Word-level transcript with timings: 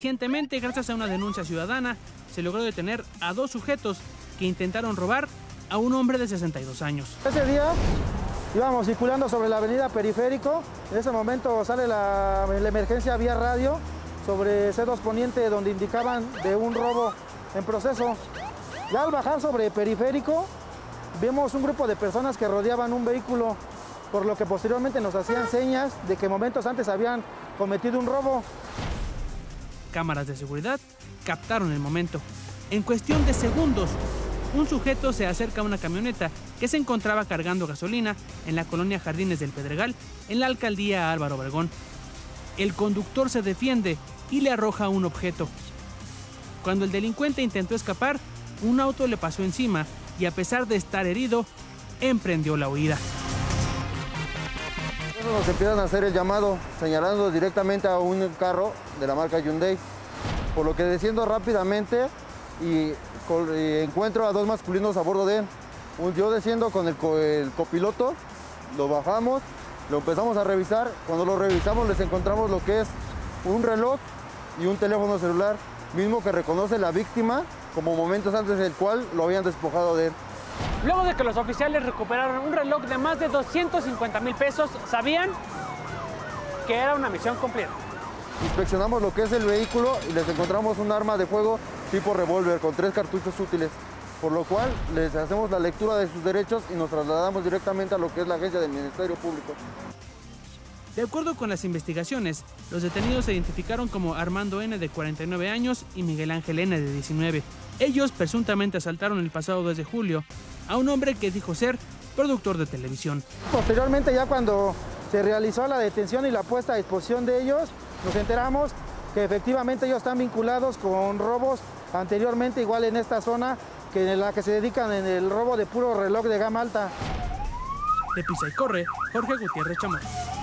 Recientemente, 0.00 0.60
gracias 0.60 0.90
a 0.90 0.94
una 0.94 1.08
denuncia 1.08 1.44
ciudadana, 1.44 1.96
se 2.32 2.40
logró 2.40 2.62
detener 2.62 3.04
a 3.20 3.32
dos 3.32 3.50
sujetos 3.50 3.98
que 4.38 4.44
intentaron 4.44 4.94
robar 4.94 5.26
a 5.70 5.78
un 5.78 5.92
hombre 5.92 6.18
de 6.18 6.28
62 6.28 6.82
años. 6.82 7.16
Ese 7.26 7.44
día 7.44 7.64
íbamos 8.54 8.86
circulando 8.86 9.28
sobre 9.28 9.48
la 9.48 9.56
avenida 9.56 9.88
Periférico. 9.88 10.62
En 10.92 10.98
ese 10.98 11.10
momento 11.10 11.64
sale 11.64 11.88
la, 11.88 12.46
emergencia 12.64 13.16
vía 13.16 13.34
radio 13.34 13.80
sobre 14.24 14.70
C2 14.70 14.98
Poniente 15.00 15.50
donde 15.50 15.72
indicaban 15.72 16.24
de 16.44 16.54
un 16.54 16.74
robo 16.74 17.12
en 17.56 17.64
proceso. 17.64 18.14
Ya 18.92 19.02
al 19.02 19.10
bajar 19.10 19.40
sobre 19.40 19.68
Periférico 19.72 20.46
vemos 21.20 21.54
un 21.54 21.64
grupo 21.64 21.88
de 21.88 21.96
personas 21.96 22.36
que 22.36 22.46
rodeaban 22.46 22.92
un 22.92 23.04
vehículo, 23.04 23.56
por 24.12 24.24
lo 24.26 24.36
que 24.36 24.46
posteriormente 24.46 25.00
nos 25.00 25.16
hacían 25.16 25.48
señas 25.48 25.92
de 26.06 26.14
que 26.14 26.28
momentos 26.28 26.66
antes 26.66 26.86
habían 26.86 27.20
cometido 27.58 27.98
un 27.98 28.06
robo. 28.06 28.44
Cámaras 29.98 30.28
de 30.28 30.36
seguridad 30.36 30.78
captaron 31.24 31.72
el 31.72 31.80
momento. 31.80 32.20
En 32.70 32.84
cuestión 32.84 33.26
de 33.26 33.34
segundos, 33.34 33.90
un 34.54 34.68
sujeto 34.68 35.12
se 35.12 35.26
acerca 35.26 35.60
a 35.60 35.64
una 35.64 35.76
camioneta 35.76 36.30
que 36.60 36.68
se 36.68 36.76
encontraba 36.76 37.24
cargando 37.24 37.66
gasolina 37.66 38.14
en 38.46 38.54
la 38.54 38.64
colonia 38.64 39.00
Jardines 39.00 39.40
del 39.40 39.50
Pedregal, 39.50 39.96
en 40.28 40.38
la 40.38 40.46
alcaldía 40.46 41.10
Álvaro 41.10 41.34
Obregón. 41.34 41.68
El 42.58 42.74
conductor 42.74 43.28
se 43.28 43.42
defiende 43.42 43.98
y 44.30 44.40
le 44.40 44.52
arroja 44.52 44.88
un 44.88 45.04
objeto. 45.04 45.48
Cuando 46.62 46.84
el 46.84 46.92
delincuente 46.92 47.42
intentó 47.42 47.74
escapar, 47.74 48.20
un 48.62 48.78
auto 48.78 49.08
le 49.08 49.16
pasó 49.16 49.42
encima 49.42 49.84
y 50.20 50.26
a 50.26 50.30
pesar 50.30 50.68
de 50.68 50.76
estar 50.76 51.06
herido, 51.06 51.44
emprendió 52.00 52.56
la 52.56 52.68
huida. 52.68 52.96
Nos 55.24 55.48
empiezan 55.48 55.80
a 55.80 55.82
hacer 55.82 56.04
el 56.04 56.12
llamado 56.12 56.58
señalando 56.78 57.32
directamente 57.32 57.88
a 57.88 57.98
un 57.98 58.28
carro 58.38 58.72
de 59.00 59.06
la 59.06 59.16
marca 59.16 59.40
Hyundai, 59.40 59.76
por 60.54 60.64
lo 60.64 60.76
que 60.76 60.84
desciendo 60.84 61.26
rápidamente 61.26 62.06
y, 62.62 62.92
encuentro 63.82 64.26
a 64.26 64.32
dos 64.32 64.46
masculinos 64.46 64.96
a 64.96 65.02
bordo 65.02 65.26
de 65.26 65.38
él. 65.38 65.44
Yo 66.16 66.30
desciendo 66.30 66.70
con 66.70 66.86
el, 66.86 66.96
el 67.20 67.50
copiloto, 67.50 68.14
lo 68.76 68.88
bajamos, 68.88 69.42
lo 69.90 69.98
empezamos 69.98 70.36
a 70.36 70.44
revisar. 70.44 70.88
Cuando 71.08 71.24
lo 71.24 71.36
revisamos 71.36 71.88
les 71.88 71.98
encontramos 71.98 72.48
lo 72.48 72.64
que 72.64 72.82
es 72.82 72.88
un 73.44 73.64
reloj 73.64 73.98
y 74.60 74.66
un 74.66 74.76
teléfono 74.76 75.18
celular, 75.18 75.56
mismo 75.94 76.22
que 76.22 76.30
reconoce 76.30 76.78
la 76.78 76.92
víctima 76.92 77.42
como 77.74 77.96
momentos 77.96 78.34
antes 78.34 78.56
del 78.56 78.72
cual 78.72 79.04
lo 79.16 79.24
habían 79.24 79.42
despojado 79.42 79.96
de 79.96 80.06
él. 80.06 80.12
Luego 80.84 81.04
de 81.04 81.14
que 81.14 81.24
los 81.24 81.36
oficiales 81.36 81.84
recuperaron 81.84 82.38
un 82.38 82.52
reloj 82.52 82.82
de 82.82 82.98
más 82.98 83.18
de 83.18 83.28
250 83.28 84.20
mil 84.20 84.34
pesos, 84.34 84.70
sabían 84.88 85.30
que 86.66 86.76
era 86.76 86.94
una 86.94 87.08
misión 87.08 87.36
cumplida. 87.36 87.68
Inspeccionamos 88.44 89.02
lo 89.02 89.12
que 89.12 89.22
es 89.22 89.32
el 89.32 89.44
vehículo 89.44 89.96
y 90.08 90.12
les 90.12 90.28
encontramos 90.28 90.78
un 90.78 90.92
arma 90.92 91.16
de 91.16 91.26
fuego 91.26 91.58
tipo 91.90 92.14
revólver 92.14 92.60
con 92.60 92.74
tres 92.74 92.92
cartuchos 92.92 93.38
útiles, 93.40 93.70
por 94.20 94.30
lo 94.32 94.44
cual 94.44 94.70
les 94.94 95.14
hacemos 95.16 95.50
la 95.50 95.58
lectura 95.58 95.96
de 95.96 96.06
sus 96.06 96.22
derechos 96.22 96.62
y 96.70 96.74
nos 96.74 96.90
trasladamos 96.90 97.42
directamente 97.42 97.94
a 97.94 97.98
lo 97.98 98.12
que 98.14 98.20
es 98.20 98.28
la 98.28 98.36
agencia 98.36 98.60
del 98.60 98.70
Ministerio 98.70 99.16
Público. 99.16 99.54
De 100.98 101.04
acuerdo 101.04 101.36
con 101.36 101.48
las 101.48 101.64
investigaciones, 101.64 102.42
los 102.72 102.82
detenidos 102.82 103.26
se 103.26 103.32
identificaron 103.32 103.86
como 103.86 104.16
Armando 104.16 104.60
N. 104.62 104.78
de 104.78 104.88
49 104.88 105.48
años 105.48 105.84
y 105.94 106.02
Miguel 106.02 106.32
Ángel 106.32 106.58
N. 106.58 106.76
de 106.76 106.92
19. 106.92 107.44
Ellos 107.78 108.10
presuntamente 108.10 108.78
asaltaron 108.78 109.20
el 109.20 109.30
pasado 109.30 109.62
2 109.62 109.76
de 109.76 109.84
julio 109.84 110.24
a 110.66 110.76
un 110.76 110.88
hombre 110.88 111.14
que 111.14 111.30
dijo 111.30 111.54
ser 111.54 111.78
productor 112.16 112.58
de 112.58 112.66
televisión. 112.66 113.22
Posteriormente, 113.52 114.12
ya 114.12 114.26
cuando 114.26 114.74
se 115.12 115.22
realizó 115.22 115.68
la 115.68 115.78
detención 115.78 116.26
y 116.26 116.32
la 116.32 116.42
puesta 116.42 116.72
a 116.72 116.76
disposición 116.76 117.24
de 117.24 117.44
ellos, 117.44 117.68
nos 118.04 118.16
enteramos 118.16 118.72
que 119.14 119.22
efectivamente 119.22 119.86
ellos 119.86 119.98
están 119.98 120.18
vinculados 120.18 120.78
con 120.78 121.20
robos 121.20 121.60
anteriormente 121.92 122.60
igual 122.60 122.82
en 122.82 122.96
esta 122.96 123.20
zona 123.20 123.56
que 123.92 124.14
en 124.14 124.18
la 124.18 124.32
que 124.32 124.42
se 124.42 124.50
dedican 124.50 124.92
en 124.92 125.06
el 125.06 125.30
robo 125.30 125.56
de 125.56 125.64
puro 125.64 125.94
reloj 125.94 126.26
de 126.26 126.38
gama 126.38 126.62
alta. 126.62 126.90
De 128.16 128.24
Pisa 128.24 128.48
y 128.48 128.54
Corre, 128.56 128.84
Jorge 129.12 129.34
Gutiérrez 129.36 129.78
Chamorro. 129.80 130.37